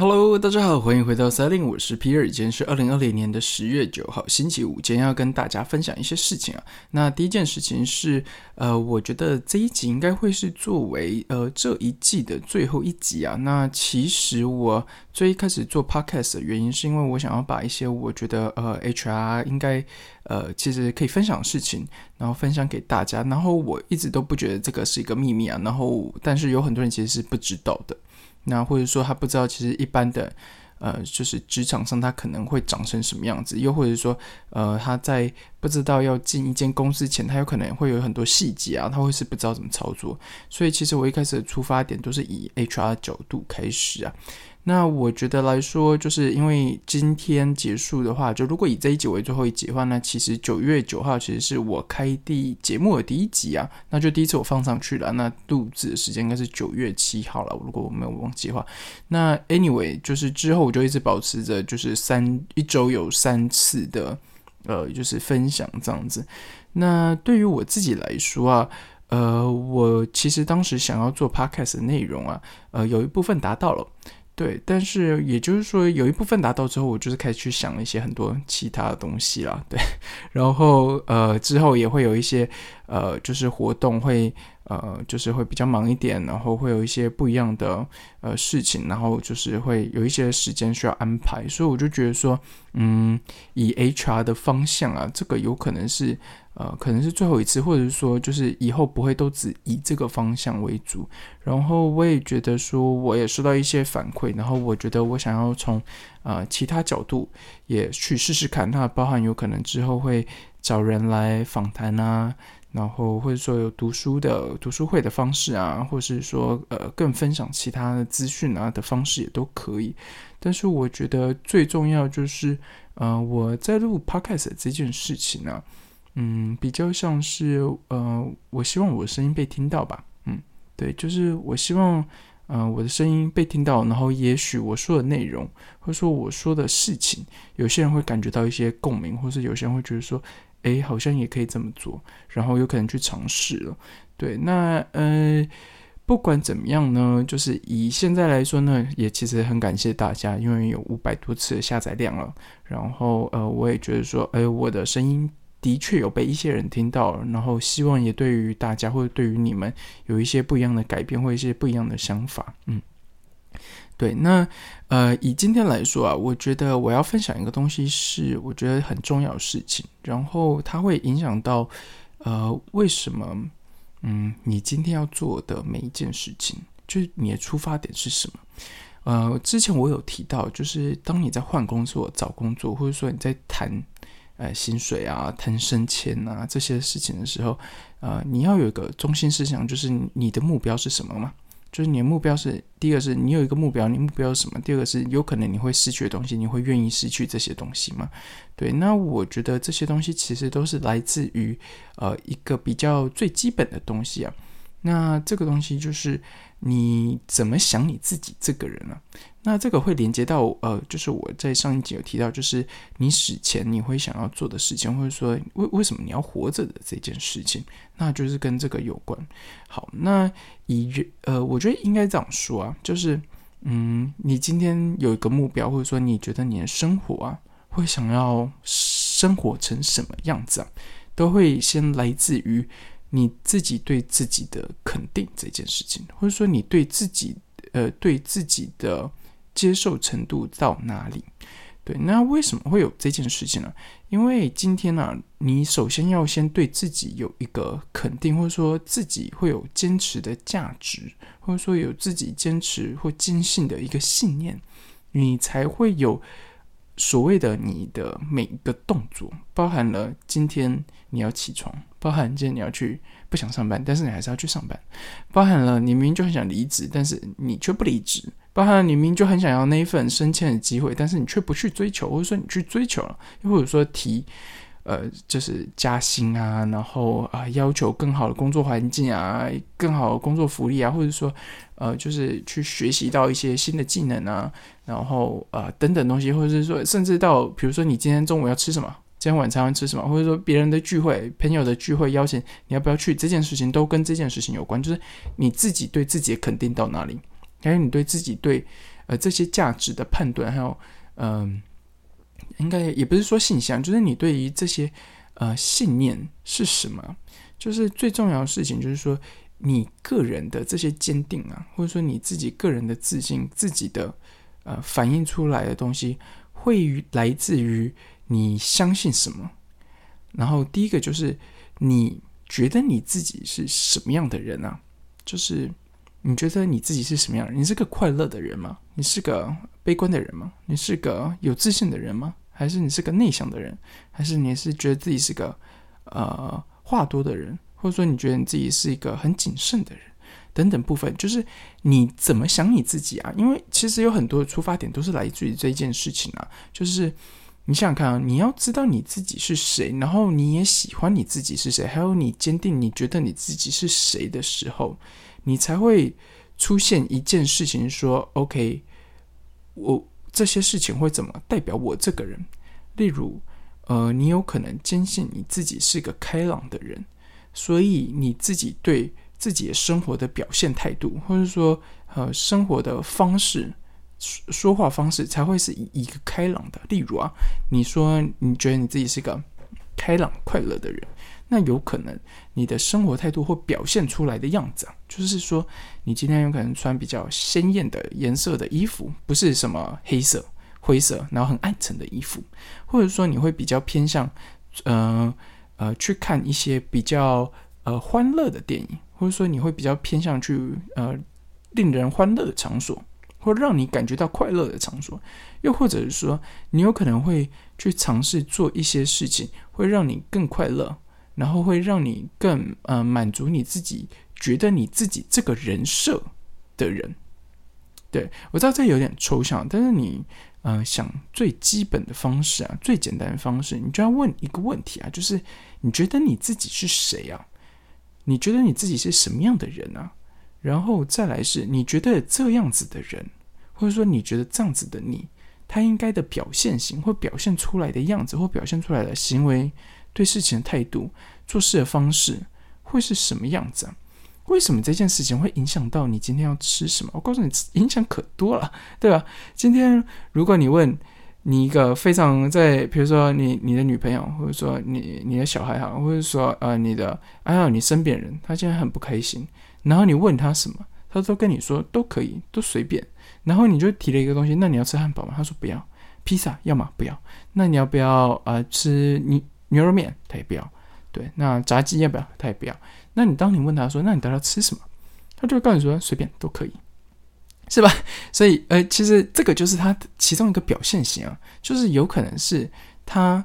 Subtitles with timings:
[0.00, 6.64] Hello，大家好，欢迎回到三零，我是皮尔，今天是二零二零年的十月九号，星期五，今天要跟大家分享一些事情啊。
[6.90, 8.24] 那第一件事情是，
[8.54, 13.36] 呃，我觉得这一集应该会是作为呃这一季的最后一集啊。
[13.36, 19.84] 那其实我最一开始做 Podcast 的原因，是因为我想要把一些我觉得呃 HR 应该
[20.22, 21.86] 呃其实可以分享的事情，
[22.16, 23.22] 然后分享给大家。
[23.24, 25.60] 然后我一直都不觉得这个是一个秘密啊。
[25.62, 27.94] 然后但是有很多人其实是不知道的。
[28.44, 30.32] 那或者说他不知道，其实一般的，
[30.78, 34.18] 呃，就是职场上他可能会长成什么样子，又或者说，
[34.50, 40.18] 呃，他在不知道要进一间公司前，他有可能会有很多细节啊，他会是不知道怎么操作。
[40.48, 44.14] 所以其实我一开始的出发点都是以 HR 角度开始啊。
[44.64, 55.10] 那我觉得来说，就是因为今天结束的话，就如果以这一集为最后一集的话，那其实九月九号其实是我开第节目的第一集啊，那就第一次我放上去了。
[55.12, 58.64] 那录制的时间应该是九月七号了，如果我没有忘记的话。
[59.08, 64.16] 那 anyway，就是之后我就一直保持着，就是三一周有三次的，
[64.66, 66.24] 呃，就是分享这样子。
[66.74, 68.68] 那对于我自己来说啊，
[69.08, 72.40] 呃，我其实当时想要做 podcast 的内容啊，
[72.72, 73.86] 呃，有一部分达到了。
[74.40, 79.62] 对，但是也就是说，有一部分达到之后，我就是开始去想一些很多其他的东西啦。
[79.68, 79.78] 对，
[80.32, 82.48] 然后呃，之后也会有一些
[82.86, 84.34] 呃，就是活动会
[84.70, 87.84] 呃，就是会比较忙一点，然后会有一些不一样的
[88.20, 92.38] 呃事情，然后就是会有一些时间需要安排，所以我就觉得说，
[92.74, 93.18] 嗯，
[93.54, 96.16] 以 HR 的方向啊，这个有可能是。
[96.54, 101.08] 呃，可能是最后一次，或者是说，就是以后不会都只以这个方向为主。
[101.42, 105.80] 然后我也觉得说，我也收到一些反馈，然后我觉得我想要从
[106.22, 107.30] 呃其他角度
[107.66, 108.70] 也去试试看。
[108.70, 110.26] 那包含有可能之后会
[110.60, 112.34] 找人来访谈啊，
[112.72, 119.94] 然后或者说有读书的读书会的方式啊，或是说呃更分享其他的资讯啊的方式也都可以。
[120.38, 122.56] 但是我觉得最重要就是，
[122.94, 125.62] 呃，我在录 podcast 这件事情呢。
[126.14, 130.04] 嗯，比较像是呃，我希望我的声音被听到吧。
[130.24, 130.42] 嗯，
[130.74, 132.04] 对，就是我希望
[132.48, 137.24] 呃我的声音被听到，然后也许我说的内容或者说我说的事情，
[137.54, 140.20] 有些人会感觉到一些共鸣，或是有些人会觉得说，
[140.62, 143.76] 哎，好像也可以这么做，然后有可能去尝试了。
[144.16, 145.46] 对，那呃，
[146.06, 152.34] 不管怎么样呢，就是以现在来说呢，也其实很感谢大家，因为有五百多次的下载量了。
[152.64, 155.30] 然后呃，我也觉得说，哎，我的声音。
[155.62, 159.70] 的确有被一些人听到，然后希望也对于大家或者对于你们
[160.06, 162.54] 有一些不一样的改变或一些不一样的想法。
[162.64, 162.80] 嗯，
[164.00, 164.48] 对，那
[164.88, 171.68] 呃，以今天来说啊，我觉得我要分享一个东西是我觉得很重要的事情，然后它会影响到
[172.20, 173.36] 呃为什么
[174.00, 176.56] 嗯你今天要做的每一件事情，
[176.88, 178.40] 就是你的出发点是什么？
[179.04, 183.70] 呃，之前我有提到，就是当你在换工作、找工作，或者说你在谈。
[184.42, 187.58] 呃，薪水啊，谈升迁啊，这些事情的时候，
[188.00, 191.34] 呃，你要有一个中心思想，就是你的目标是什么嘛？
[191.72, 194.60] 就是你的目标是第一个是你有一个目标，你目标是什么？
[194.60, 198.10] 第二个是有可能你会失去的东西，你会愿意失去这些东西吗？
[198.56, 201.58] 对，那我觉得这些东西其实都是来自于
[201.96, 204.34] 呃一个比较最基本的东西啊。
[204.82, 206.20] 那这个东西就是
[206.60, 209.00] 你怎么想你自己这个人啊？
[209.42, 212.62] 那这个会连接到呃，就是我在上一集有提到，就是
[212.98, 217.64] 你死前你会想要做的事情，或者说为为什么你要活着的这件事情，
[217.96, 219.18] 那就是跟这个有关。
[219.66, 220.30] 好，那
[220.66, 220.92] 以
[221.22, 223.18] 呃，我觉得应该这样说啊，就是
[223.62, 227.38] 嗯，你今天有一个目标，或者说你觉得你的生活啊，
[227.70, 230.66] 会想要生活成什么样子啊，
[231.14, 232.68] 都会先来自于
[233.08, 237.34] 你自己对自己的肯定这件事情，或者说你对自己
[237.72, 239.10] 呃对自己的。
[239.54, 241.24] 接受程度到哪里？
[241.82, 243.72] 对，那为什么会有这件事情呢？
[244.10, 254.60] 因为今天呢，你首先要先对自己有一个肯定，或者说自己会有坚持的价值，或者说有自己坚持或坚信的一个信念，
[255.12, 256.20] 你才会有
[256.98, 263.00] 所谓的你的每一个动作，包含了今天你要起床，包含今天你要去
[263.30, 264.78] 不想上班，但是你还是要去上班，
[265.32, 268.30] 包含了你明明就很想离职，但是你却不离职。
[268.52, 274.24] 包含你明明就很想要那一份升迁的机会，但是你却不去追求，或者说你去追求了，又或者说提，
[274.82, 281.32] 呃，就是加薪啊，然后啊，要求更好的工作环境啊，更好的工作福利啊，或者说，
[281.76, 284.50] 呃，就是去学习到一些新的技能啊，
[284.84, 295.00] 然后啊，等等东西，或者是说，甚至到比如说你今天中午要吃什么，今天晚餐要吃什么，或者说别人的聚会、朋友的聚会邀请你要不要去，这件事情都跟这件事情有关，就是
[295.36, 297.18] 你自己对自己的肯定到哪里。
[297.62, 298.64] 还有你对自己对，
[299.06, 300.76] 呃这些价值的判断，还有
[301.16, 301.62] 嗯，
[302.58, 304.90] 应该也不是说信仰，就是你对于这些
[305.34, 307.16] 呃信念是什么？
[307.58, 309.20] 就是最重要的事情，就是说
[309.58, 314.14] 你个人的这些坚定啊，或者说你自己个人的自信，自己的
[314.64, 316.18] 呃反映出来的东西，
[316.52, 317.94] 会来自于
[318.28, 319.50] 你相信什么。
[320.32, 321.38] 然后第一个就是
[321.78, 324.80] 你觉得你自己是什么样的人啊？
[325.26, 325.70] 就是
[326.22, 327.48] 你觉得你自己是什么样？
[327.54, 328.78] 你是个快乐的人吗？
[328.94, 330.52] 你是个悲观的人吗？
[330.66, 332.34] 你是个有自信的人吗？
[332.50, 333.76] 还是你是个内向的人？
[334.10, 335.56] 还是你是觉得自己是个
[336.04, 336.62] 呃？
[336.82, 340.02] 话多的人，或者说你觉得你自己是一个很谨慎的人，
[340.52, 341.46] 等等部分，就是
[341.82, 343.32] 你怎么想你自己啊？
[343.38, 346.48] 因为其实有很多的出发点都是来自于这件事情啊。
[346.72, 347.14] 就是
[347.66, 354.98] 你想想看啊，你要知道你自己是谁，然后你也喜欢你自己是谁，还有你坚定你觉得你自己是谁的时候，
[355.44, 356.14] 你才会
[356.58, 358.82] 出现一件事情，说 OK，
[359.74, 362.44] 我这些事情会怎么代表我这个人？
[362.96, 363.40] 例如。
[363.86, 367.04] 呃，你有可能坚信你自己是个开朗的人，
[367.52, 371.82] 所以你自己对自己的生活的表现态度，或者说
[372.14, 373.74] 呃生活的方式、
[374.20, 376.80] 说话方式，才会是一个开朗的。
[376.88, 377.32] 例如啊，
[377.68, 379.42] 你说你觉得你自己是个
[379.96, 381.08] 开朗快乐的人，
[381.50, 382.18] 那有可能
[382.54, 385.66] 你的生活态度或表现出来的样子，就是说
[386.04, 390.42] 你今天有可能穿比较鲜艳的颜色的衣服，不是什么黑色。
[390.82, 392.42] 灰色，然后很暗沉的衣服，
[392.86, 394.28] 或者说你会比较偏向，
[394.84, 395.32] 呃
[395.76, 397.52] 呃，去看一些比较
[397.84, 400.58] 呃欢乐的电影，或者说你会比较偏向去
[400.96, 401.14] 呃
[401.72, 403.04] 令人欢乐的场所，
[403.38, 405.20] 或让你感觉到快乐的场所，
[405.60, 410.96] 又或者是说你有可能会去尝试做一些事情，会让你更快乐，
[411.40, 414.06] 然后会让你更呃满足你自己，
[414.36, 416.22] 觉得你自己这个人设
[416.76, 417.14] 的人。
[418.10, 420.22] 对我知道这有点抽象，但是你。
[420.62, 425.40] 嗯，想最基本的方式啊，最简单的方式，你就要问一个问题啊，就是
[425.80, 427.46] 你觉得你自己是谁啊？
[428.24, 430.12] 你觉得你自己是什么样的人啊？
[430.60, 433.24] 然后再来是，你觉得这样子的人，
[433.72, 435.26] 或者说你觉得这样子的你，
[435.66, 439.72] 他应该的表现型或表现出来的样子或表现出来的行为，
[440.20, 441.08] 对事情的态度、
[441.46, 442.38] 做事的方式，
[442.82, 443.96] 会是什么样子啊？
[444.48, 447.10] 为什么这件事情会影响到你今天要吃什么？
[447.14, 447.50] 我告诉你，
[447.80, 449.24] 影响可多了，对吧？
[449.54, 450.94] 今天如果你问
[451.44, 459.48] 你一个非常在，比如说你你的女朋友，或者说你你的小孩哈，或者说呃你的还有你身边人，他现在很不开心，
[459.82, 463.02] 然后你问他什么，他都跟你说都可以，都随便。
[463.42, 465.32] 然后你就提了一个东西，那你要吃汉堡吗？
[465.34, 465.82] 他说不要，
[466.24, 467.18] 披萨要么不要。
[467.54, 470.14] 那你要不要啊吃你牛肉面？
[470.28, 470.72] 他也不要。
[471.10, 472.28] 对，那炸鸡要不要？
[472.38, 472.76] 他也不要。
[473.14, 474.82] 那你当你问他说：“那你到底要吃什么？”
[475.34, 476.72] 他就会告诉你说：“随便都可以，
[477.68, 477.90] 是吧？”
[478.30, 482.70] 所以，呃，其实这个就是他其中一个表现型啊，就是有可能是
[483.04, 483.44] 他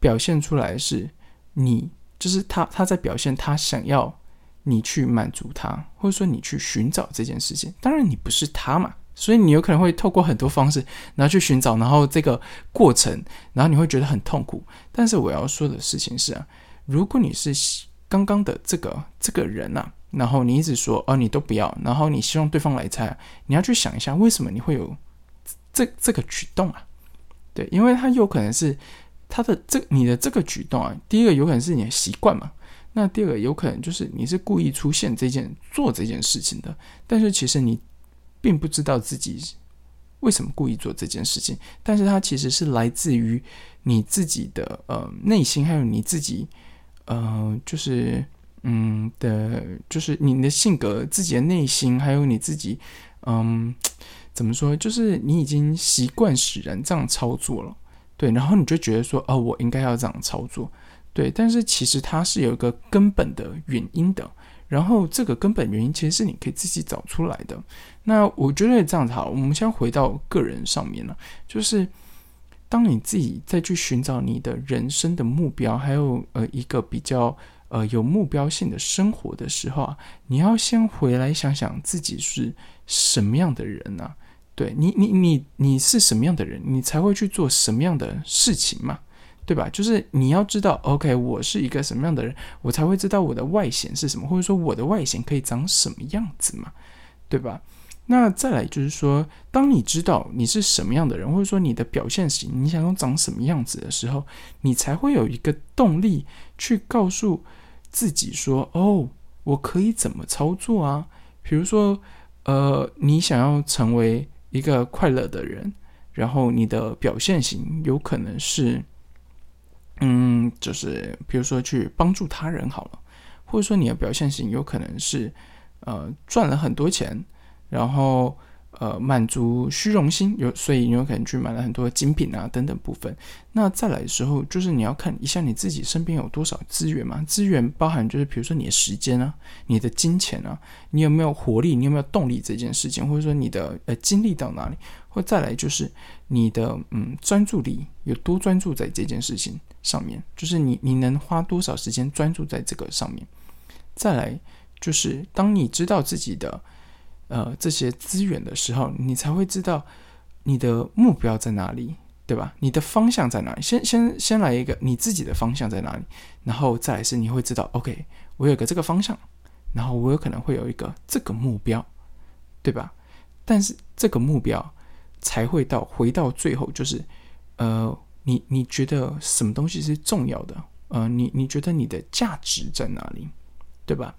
[0.00, 1.10] 表现出来是
[1.52, 4.18] 你，就是他他在表现他想要
[4.62, 7.74] 你去满足他，或者说你去寻找这件事情。
[7.82, 10.84] 当然，你不是他嘛，所以你有可能会透过很多方式，
[11.14, 12.40] 然后去寻找，然后这个
[12.72, 13.22] 过程，
[13.52, 14.62] 然后你会觉得很痛苦。
[14.92, 16.46] 但是我要说的事情是啊，
[16.86, 17.52] 如果你是。
[18.06, 23.16] 刚刚的这个这个人呐，然后你一直说哦，你都不要，然后你希望对方来猜，
[23.46, 24.96] 你要去想一下，为什么你会有
[25.72, 26.86] 这这个举动啊？
[27.52, 28.76] 对，因为他有可能是
[29.28, 32.52] 他的这你的这个举动啊，第一个有可能是你的习惯嘛，
[32.92, 36.76] 那第二个有可能就是你是故意出现这件做这件事情的，
[37.08, 37.80] 但是其实你
[38.44, 39.42] 并不知道自己
[40.20, 43.42] 为什么故意做这件事情，但是它其实是来自于
[43.84, 46.46] 你自己的呃内心，还有你自己。
[47.06, 48.22] 呃，就是，
[48.62, 52.78] 嗯的，就是你的性格、自己的内心，还有你自己，
[53.26, 53.74] 嗯，
[54.34, 54.76] 怎么说？
[54.76, 57.74] 就是你已经习惯使然这样操作了，
[58.16, 60.70] 对，然后你就觉得说，哦，我应该要这样操作，
[61.12, 64.30] 对，但是其实它是有一个根本的原因的，
[64.74, 67.62] 然后这个根本原因其实是你可以自己找出来的。
[68.02, 71.16] 那我觉得这样子好，我们先回到个人上面了，
[71.46, 71.86] 就是。
[72.66, 77.36] 当你自己再去寻找你的人生的目标，还有呃一个比较
[77.68, 82.52] 呃有目标性的生活的时候啊，你要先回来想想自己是
[82.84, 84.12] 什么样的人呢？
[84.56, 88.98] 对你，你你你是什么样的人，你才会去做什么样的事情嘛？
[89.46, 89.68] 对吧？
[89.70, 96.72] 就是你要知道，OK，我是一个什么样的人，我才会知道我的外显是什么，或者说我的外显可以长什么样子嘛？
[97.28, 97.60] 对吧？
[98.06, 104.26] 那再来就是说，当你知道你是什么样的人，或者说你的表现型，你想要长什么样子的时候，
[104.60, 106.26] 你才会有一个动力
[106.58, 107.42] 去告诉
[107.90, 109.08] 自己说：“哦，
[109.42, 111.06] 我可以怎么操作啊？”
[111.42, 111.98] 比如说，
[112.44, 115.72] 呃，你想要成为一个快乐的人，
[116.12, 118.84] 然后你的表现型有可能是，
[120.00, 122.98] 嗯，就是比如说去帮助他人好了，
[123.44, 125.32] 或者说你的表现型有可能是，
[125.80, 127.24] 呃，赚了很多钱，
[127.68, 128.36] 然后。
[128.80, 133.16] 呃，满足虚荣心有，所以你有可能去买了很多精品啊等等部分。
[133.52, 137.22] 那再来的时候，就是你要看一下你自己身边有多少资源嘛？
[137.24, 139.32] 资源包含就是比如说你的时间啊，
[139.68, 140.58] 你的金钱啊，
[140.90, 144.76] 你有没有活力，你有没有动力这件事情，或者说你的呃精力到哪里？
[145.08, 145.88] 或再来就是
[146.26, 153.24] 你的嗯专注力有多专注在这件事情上面，就是你你能花多少时间专注在这个上面？
[153.94, 154.36] 再来
[154.80, 156.60] 就是当你知道自己的。
[157.28, 159.84] 呃，这些资源的时候，你才会知道
[160.42, 161.94] 你的目标在哪里，
[162.26, 162.54] 对吧？
[162.60, 163.62] 你的方向在哪里？
[163.62, 166.02] 先先先来一个你自己的方向在哪里，
[166.44, 168.04] 然后再来是你会知道，OK，
[168.36, 169.18] 我有个这个方向，
[169.72, 171.84] 然后我有可能会有一个这个目标，
[172.62, 172.92] 对吧？
[173.44, 174.74] 但是这个目标
[175.20, 177.02] 才会到回到最后，就是
[177.56, 180.62] 呃，你你觉得什么东西是重要的？
[180.88, 183.26] 呃，你你觉得你的价值在哪里，
[183.86, 184.14] 对吧？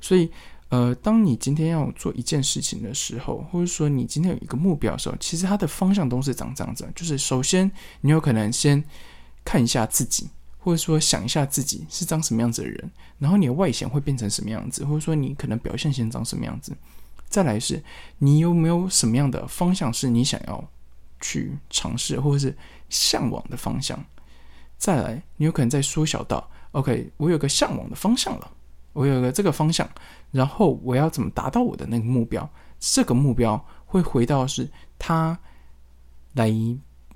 [0.00, 0.30] 所以。
[0.70, 6.86] 呃，当你今天要做一件事情的时候，或者说你今天有一个目标的时候，其实它的方向都是长这样子。
[6.94, 7.70] 就是首先，
[8.02, 8.84] 你有可能先
[9.44, 16.76] 看一下自己，或者说想一下自己是长什么样子的人，然后你的外显会变成什么样子，或者说你可能表现先长什么样子。
[17.30, 17.82] 再来是，
[18.18, 20.62] 你有没有什么样的方向是你想要
[21.20, 22.54] 去尝试或者是
[22.90, 24.04] 向往的方向？
[24.76, 28.52] 再来，你有可能再缩小到，OK，我有个向往的方向了。
[28.94, 29.88] 我有个这个方向，
[30.30, 32.48] 然后我要怎么达到我的那个目标？
[32.78, 34.68] 这个目标会回到是
[34.98, 35.38] 他
[36.34, 36.52] 来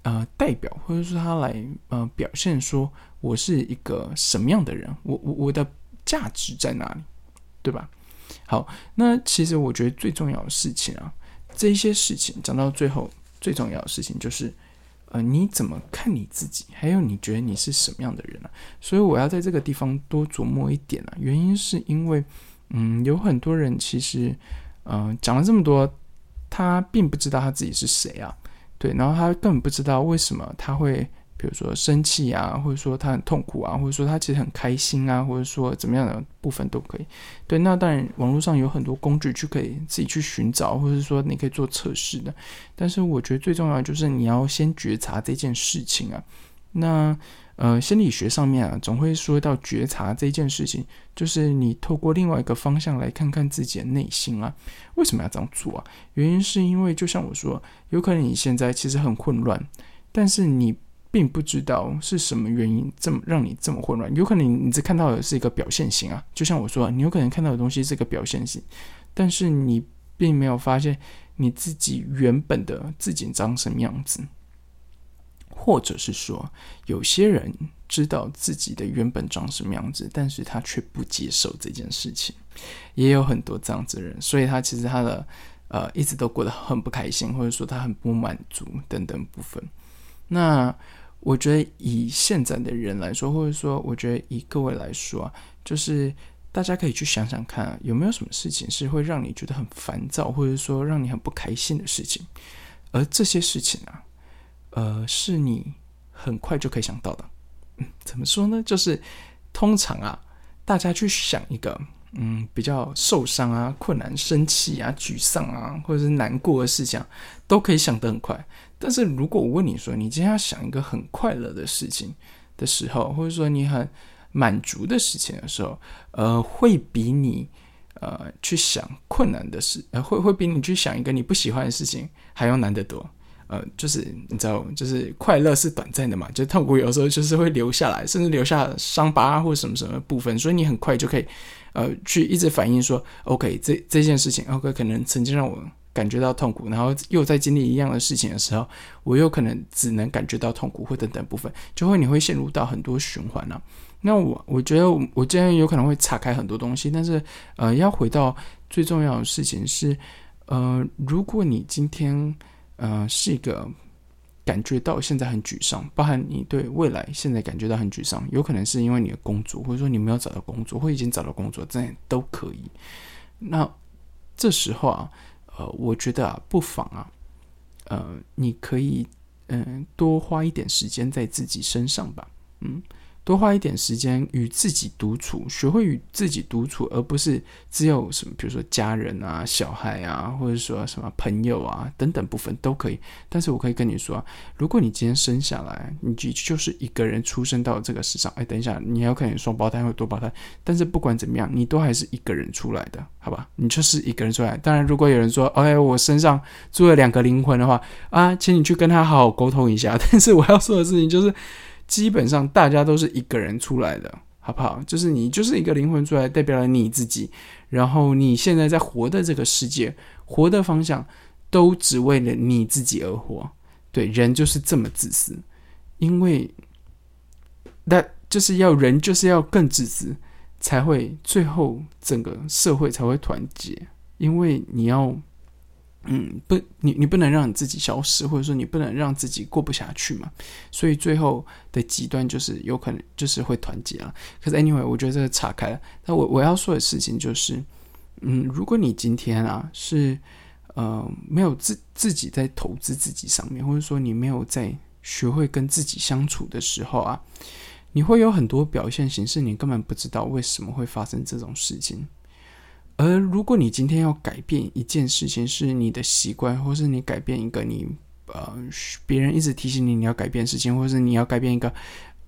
[0.03, 2.91] 呃代表，或者说他来呃表现，说
[3.21, 4.95] 我是一个什么样的人？
[5.03, 5.67] 我我我的
[6.05, 7.03] 价值在哪里？
[7.63, 7.89] 对吧？
[8.47, 11.13] 好，那其实我觉得最重要的事情啊，
[11.55, 14.53] 这些事情讲到最后，最重要的事情就是。
[15.15, 16.65] 呃，你怎么看你自己？
[16.73, 18.49] 还有你觉得你是什么样的人呢？
[18.81, 21.13] 所以我要在这个地方多琢磨一点啊。
[21.21, 22.25] 原因是因为，
[22.73, 24.35] 嗯，有很多人其实，
[24.85, 25.89] 嗯，讲了这么多，
[26.51, 28.37] 他并不知道他自己是谁啊。
[28.77, 31.09] 对，然后他根本不知道为什么他会。
[31.39, 37.07] 比如说生气啊，或者说他很痛苦啊，或者说他其实很开心啊，或者说怎么样的部分都可以。
[37.49, 42.33] 对，那当然网络上有很多工具去可以自己去寻找，或者说你可以做测试的。
[42.77, 46.23] 但是我觉得最重要的就是你要先觉察这件事情啊。
[46.73, 47.17] 那
[47.57, 54.55] 呃，心理学上面啊，总会说到觉察这件事情，就是你透过另外一个方向来看看自己的内心啊。
[54.97, 55.85] 为什么要这样做啊？
[56.15, 59.69] 原因是因为就像我说，有可能你现在其实很混乱，
[60.11, 60.77] 但是你。
[61.13, 68.63] 并不知道是什么原因这么让你这么混乱，有可能你只看到的是一个表现型啊，就像我说，你有可能看到的东西是一个表现型，
[69.13, 69.85] 但是你
[70.17, 70.97] 并没有发现
[71.37, 74.27] 你自己原本的自己长什么样子，
[75.63, 76.51] 或者是说，
[76.87, 77.53] 有些人
[77.89, 82.35] 知道自己的原本长什么样子，但是他却不接受这件事情，
[82.95, 85.27] 也有很多这样子的人，所以他其实他的
[85.69, 89.63] 呃一直都过得很不开心，或者说他很不满足等等部分，
[90.29, 90.75] 那。
[91.25, 95.33] 我觉得以现在的人来说，或者说，我觉得以各位来说，
[95.65, 96.13] 就是
[96.51, 102.27] 大家可以去想想看，有没有什么事情是会让你觉得很烦躁，或者说让你很不开心的事情。
[102.91, 104.03] 而这些事情啊，
[104.73, 105.73] 呃，是你
[106.11, 107.25] 很快就可以想到的。
[107.79, 108.63] 嗯，怎么说呢？
[108.63, 109.01] 就是
[109.53, 110.21] 通常啊，
[110.65, 111.81] 大家去想一个。
[112.15, 117.03] 嗯，比较受伤啊、困难、生气啊、沮丧啊，或者是难过的事情，
[117.47, 118.47] 都可以想得很快。
[118.79, 122.15] 但是如果我问你说，你今天要想一个很快乐的事情
[122.59, 123.89] 的时候，或者说你很
[124.31, 127.49] 满足的事情的时候，呃，会比你
[127.95, 133.09] 呃去想困难的事，呃，会会比你去想一个你不喜欢的事情还要难得多。
[133.53, 133.99] 呃，就是
[134.31, 141.27] 你知道，就是快乐是短暂的嘛，就痛苦有时候就是会留下来，甚至留下伤疤或什么什么部分，所以你很快就可以。
[141.75, 145.59] 呃，去一直反映说，OK，这这件事情，OK，可能曾经让我
[145.93, 148.67] 感觉到痛苦，然后又在经历一样的事情的时候，
[149.05, 153.63] 我有可能只能感觉到痛苦或等等部分，就会你会陷入到很多循环了。
[154.03, 157.23] 那我我觉得我今天有可能会岔开很多东西，但是
[157.57, 158.35] 呃，要回到
[158.69, 159.97] 最重要的事情是，
[160.47, 162.35] 呃，如果你今天
[162.83, 163.67] 呃是一个。
[164.45, 172.69] 感觉到现在很沮丧，包含你对未来现在感觉到很沮丧，有可能是因为你的工作，或者说你没有找到工作，或已经找到工作，这样都可以。
[173.39, 173.73] 那
[174.37, 175.09] 这时候啊，
[175.57, 177.09] 呃，我觉得啊，不妨啊，
[177.85, 179.07] 呃，你可以
[179.47, 182.27] 嗯多花一点时间在自己身上吧，
[182.63, 182.83] 嗯，
[183.25, 192.99] 多花一点时间与自己独处，学会与自己独处，而不是只有什么，比如说家人啊、小孩啊，或者说什么朋友啊等等部分都可以。
[193.29, 194.25] 但是我可以跟你说，
[194.57, 200.33] 如果你今天生下来，你就就是一个人出生到这个世上，哎，等一下，你要可能双胞胎或多胞胎，
[200.65, 203.49] 但是不管怎么样，你都还是一个人出来的，好吧？
[203.55, 204.57] 你就是一个人出来。
[204.57, 206.41] 当然，如果有人说，OK，我身上
[206.73, 209.97] 住了两个灵魂的话，啊，请你去跟他好好沟通一下。
[210.11, 211.33] 但是我要说的事情就是。
[211.93, 214.83] 基本上大家都是一个人出来的，好不好？
[214.87, 217.31] 就是你就是一个灵魂出来，代表了你自己。
[217.69, 219.95] 然后你现在在活的这个世界，
[220.25, 221.07] 活的方向
[221.51, 223.47] 都只为了你自己而活。
[223.91, 225.39] 对，人就是这么自私，
[225.99, 226.51] 因为
[227.85, 230.17] 那就是要人就是要更自私，
[230.61, 233.87] 才会最后整个社会才会团结。
[234.17, 235.15] 因为你要。
[236.05, 240.31] 嗯，不，你你不能让你自己消失，或者说你不能让自己过不下去嘛。
[240.71, 244.13] 所以最后的极端就是有可能就是会团结了。
[244.43, 245.81] 可是 anyway，我觉得这个岔开了。
[246.05, 247.63] 那我我要说的事情就是，
[248.23, 250.19] 嗯，如果你今天啊是
[250.75, 257.23] 呃没有自自己在投资自己上面，或者说你没有在学会跟自己相处的时候啊，
[257.93, 262.09] 你会有很多表现形式，你根本不知道为什么会发生这种事情。
[263.03, 267.85] 而如果你今天要改变一件事情，是你的习惯，或是你改变一个你
[268.27, 268.57] 呃
[269.05, 271.73] 别人一直提醒你你要改变事情，或是你要改变一个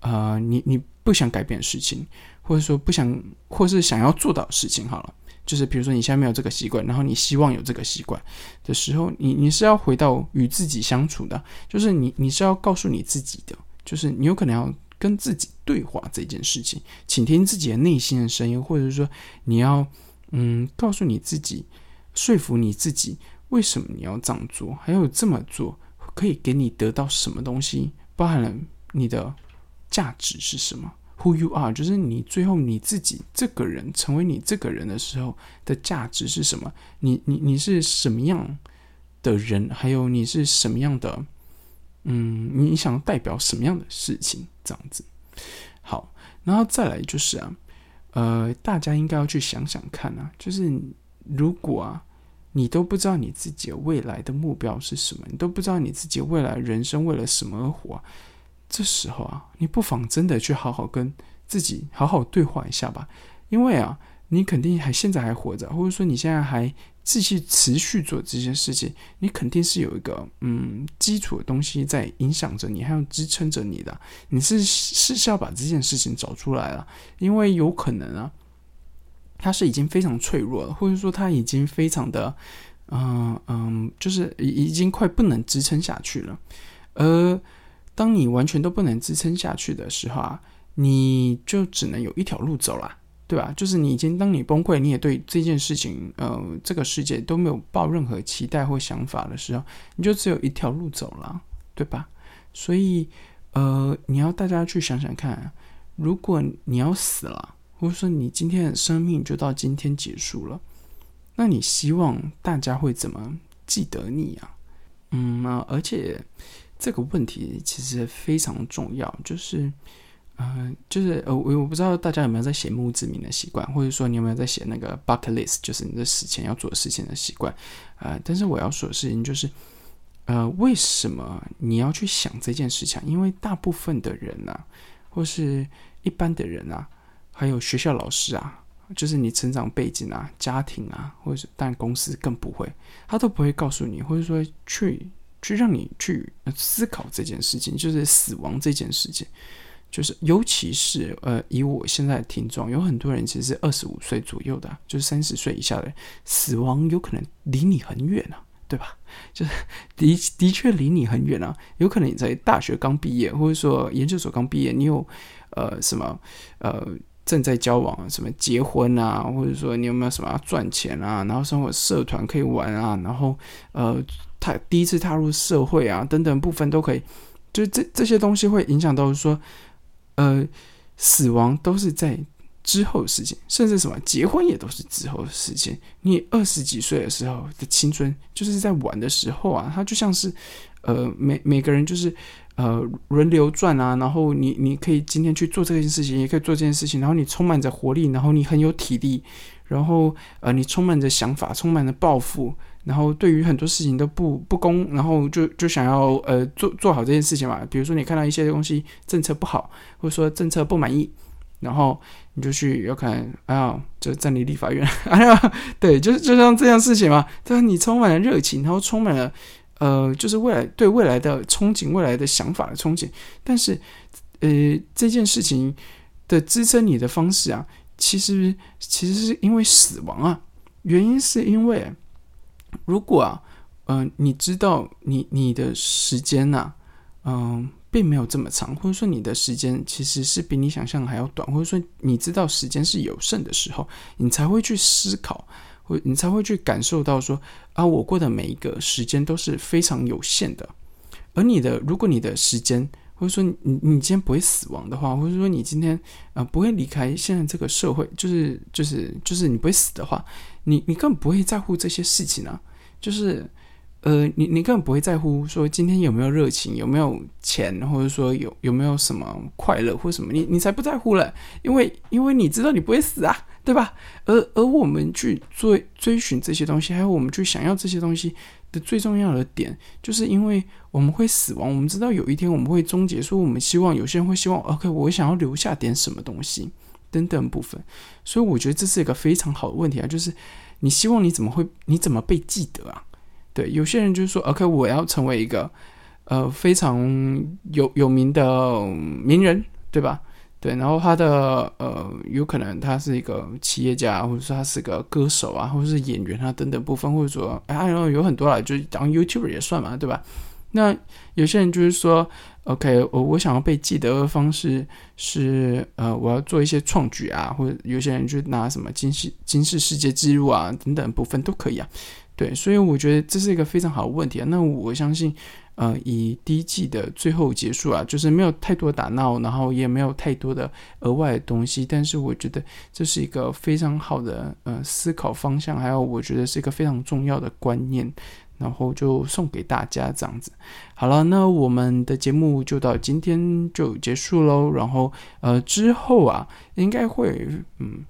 [0.01, 2.05] 呃你你不想改变的事情，
[2.43, 5.15] 或者说不想或是想要做到的事情，好了，
[5.47, 8.21] 就是比如说你现在没有这个习惯，然后你希望有这个习惯
[8.65, 19.09] 的时候，你你是要回到与自己相处的，就是你你是要告诉你自己的，就是你有可能要跟自己对话这件事情，倾听自己的内心的声音，或者是说
[19.45, 19.87] 你要。
[20.37, 21.65] 嗯，告诉你自己，
[22.13, 23.17] 说服你自己，
[23.51, 24.77] 为什么你要这样做？
[24.83, 25.79] 还有这么做
[26.17, 27.93] 可以给你得到什么东西？
[28.17, 28.53] 包含了
[28.91, 29.33] 你的
[29.89, 36.73] 价值是什么？Who you are，就是你最后你自己这个人成为你这个人的时候的价值是什么？
[36.99, 38.59] 你你你是什么样
[39.23, 39.71] 的人？
[39.73, 41.25] 还有你是什么样的？
[42.03, 44.49] 嗯，你想代表什么样的事情？
[44.65, 45.05] 这样子。
[45.81, 47.55] 好，然后再来就是啊。
[48.15, 50.73] 呃，大家应该要去想想看啊，就是
[51.25, 52.03] 如果啊，
[52.53, 58.03] 你都不知道你自己未来的目标是什么，你都不知道你自己未来人生为了什么而活，
[58.69, 61.13] 这时候啊，你不妨真的去好好跟
[61.47, 63.09] 自己好好对话一下吧，
[63.49, 63.99] 因为啊，
[64.29, 66.75] 你肯定还现在还活着，或者说你现在还。
[67.05, 74.01] 继续持续做这件事情，你肯定是有一个嗯基础的东西在影响着你，还要支撑着你的。
[74.31, 76.87] 你是是是要把这件事情找出来了，
[77.19, 78.33] 因为有可能啊，
[79.37, 82.35] 它是已经非常脆弱了，或者说它已经非常的
[82.89, 86.39] 嗯嗯，就是已已经快不能支撑下去了。
[86.95, 87.39] 而
[87.95, 90.41] 当你完全都不能支撑下去的时候啊，
[90.77, 92.97] 你就只能有一条路走了。
[93.35, 93.53] 对吧？
[93.57, 99.65] 就是你已经当你崩溃，你也对这件事情，呃，这个世界都没有抱任何期待或想法的时候，
[99.97, 101.43] 你就只有一条路走了，
[101.75, 102.09] 对吧？
[102.53, 103.09] 所以，
[103.55, 105.51] 呃，你要大家去想想看，
[105.97, 110.61] 如果你要死了，或者说你今天的生命就到今天结束了，
[111.35, 114.55] 那你希望大家会怎么记得你啊？
[115.11, 116.25] 嗯啊，而且
[116.79, 119.73] 这个问题其实非常重要，就是。
[120.37, 127.55] 嗯，就是呃，我我不知道大家有没有在写墓志铭的习惯，或者说你有没有在写那个 bucket list，就是你的死前要做的事情的习惯。
[128.01, 129.49] 呃，但是我要说的事情就是，
[130.25, 133.01] 呃，为什么你要去想这件事情？
[133.07, 134.59] 因为大部分的人呐，
[135.09, 135.65] 或是
[136.03, 136.89] 一般的人啊，
[137.31, 138.61] 还有学校老师啊，
[138.97, 142.69] 就是你成长背景啊、家庭啊，或者是但公司更不会，
[143.07, 145.09] 他都不会告诉你，或者说去
[145.41, 149.25] 去让你去思考这件事情，就是死亡这件事情。
[149.95, 158.99] 就是，尤其是呃，以我现在的听众，有很多人其实是二十五岁左右的，就是三十岁以下的人，死亡有可能离你很远啊，对吧？
[159.33, 159.53] 就是
[159.95, 165.07] 的的确离你很远啊，有可能你在大学刚毕业，或者说研究所刚毕业，你有
[165.51, 166.19] 呃什么
[166.59, 166.85] 呃
[167.25, 173.39] 正在交往，什么结婚啊，或者说你有没有什么要赚钱啊，然后生活社团可以玩啊，然后
[173.71, 174.03] 呃
[174.41, 177.01] 踏第一次踏入社会啊等等部分都可以，
[177.53, 179.41] 就这这些东西会影响到说。
[180.17, 180.47] 呃，
[180.97, 182.19] 死亡都是在
[182.63, 185.77] 之后的事情，甚至什么结婚也都是之后的事情。
[186.01, 190.33] 你二十几岁的时候的青春，就是在玩的时候啊，它就像是
[190.83, 192.15] 呃，每每个人就是
[192.57, 199.23] 呃轮流转啊，然后你你可以今天去做这件事情，也可以做这件事情，然后你充满着活力，然后你很有体力，
[199.67, 207.67] 然后呃，你充满着想法，充满着抱负，然后对于很多事情都不不公，然后就就想要呃做做好这件事情嘛。
[207.71, 211.11] 比如说你看到一些东西政策不好，或者说政策不满意，
[211.61, 211.99] 然后
[212.35, 217.27] 你就去有可能哎呀，就站立立法院，哎 呀，对，就是就像这样事情嘛。
[217.43, 219.33] 但是你充满了热情，然后充满了
[219.79, 223.09] 呃，就是未来对未来的憧憬，未来的想法的憧憬。
[223.43, 223.81] 但是
[224.41, 225.75] 呃，这件事情
[226.29, 227.67] 的支撑你的方式啊，
[227.97, 230.43] 其实其实是因为死亡啊，
[230.83, 231.91] 原因是因为。
[232.85, 233.43] 如果啊，
[233.87, 236.73] 嗯，你知道你你的时间呐，
[237.25, 245.47] 嗯，并没有这么长，或者说你的时间其实是比你想象还要短，或者说你知道时间是有剩的时候，你才会去思考，
[245.83, 247.41] 或你才会去感受到说
[247.75, 250.69] 啊，我过的每一个时间都是非常有限的。
[251.35, 255.99] 而你的，如果你的时间，或者说你你今天不会死亡的话，或者说你今天
[256.33, 260.25] 啊不会离开现在这个社会，就是就是就是你不会死的话。
[260.65, 262.61] 你你根本不会在乎这些事情啊，
[263.01, 263.49] 就是，
[264.01, 273.95] 呃，你你根本不会在乎说今天有没有热情，有没有钱，或者说有有没有什么快乐或什么，你你才不在乎了，因为因为你知道你不会死啊，对吧？
[274.25, 278.35] 而而我们去追追寻这些东西，还有我们去想要这些东西
[278.73, 286.71] 的最重要的点，就是因为我们会死亡，我们知道有一天我们会终结，说我们希望有些人会希望，OK，我想要留下点什么东西。
[287.15, 287.81] 等等部分，
[288.25, 290.33] 所以我觉得这是一个非常好的问题啊，就是
[290.81, 293.05] 你希望你怎么会你怎么被记得啊？
[293.53, 295.71] 对，有些人就是说，OK，我要成为一个
[296.25, 296.99] 呃非常
[297.71, 300.21] 有有名的名人，对吧？
[300.59, 310.21] 对，然后他的呃有可能他是一个企业家，或者说他是个歌手啊，或者是演员啊等等部分，或者说哎，然后有很多啦，就是当 YouTuber 也算嘛，对吧？
[310.73, 310.97] 那
[311.35, 312.29] 有些人就是说。
[312.65, 321.87] OK，我我想要被记得的方式是，呃，我要做一些创举啊，或者有些人就拿什么金世金世世界纪录啊等等部分都可以啊。
[322.37, 324.47] 对，所以我觉得这是一个非常好的问题啊。
[324.49, 325.33] 那我相信，
[325.77, 330.69] 呃，以第一季的最后结束啊，就是没有太多打闹，然后也没有太多的
[331.01, 332.61] 额外的东西，但是我觉得
[332.93, 338.13] 这是一个非常好的呃思考方向，还有我觉得是一个非常重要的观念。
[338.59, 340.53] 然后就送给大家这样子，
[340.95, 344.71] 好了，那我们的节目就到今天就结束喽。
[344.71, 348.05] 然后呃之后啊，应该会嗯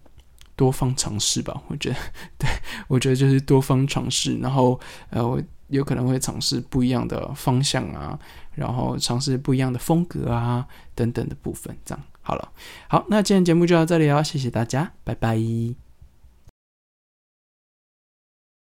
[0.55, 1.97] 多方尝试吧，我觉得，
[2.39, 2.49] 对
[2.89, 4.37] 我觉得就是多方尝试。
[4.39, 4.79] 然后
[5.11, 8.19] 呃我有可能会尝试不一样的方向啊，
[8.55, 12.53] 然后尝试不一样的风格啊等等的部分，这样好了。
[12.87, 15.84] 好，那今天节目就到这里了，谢谢大家，拜拜。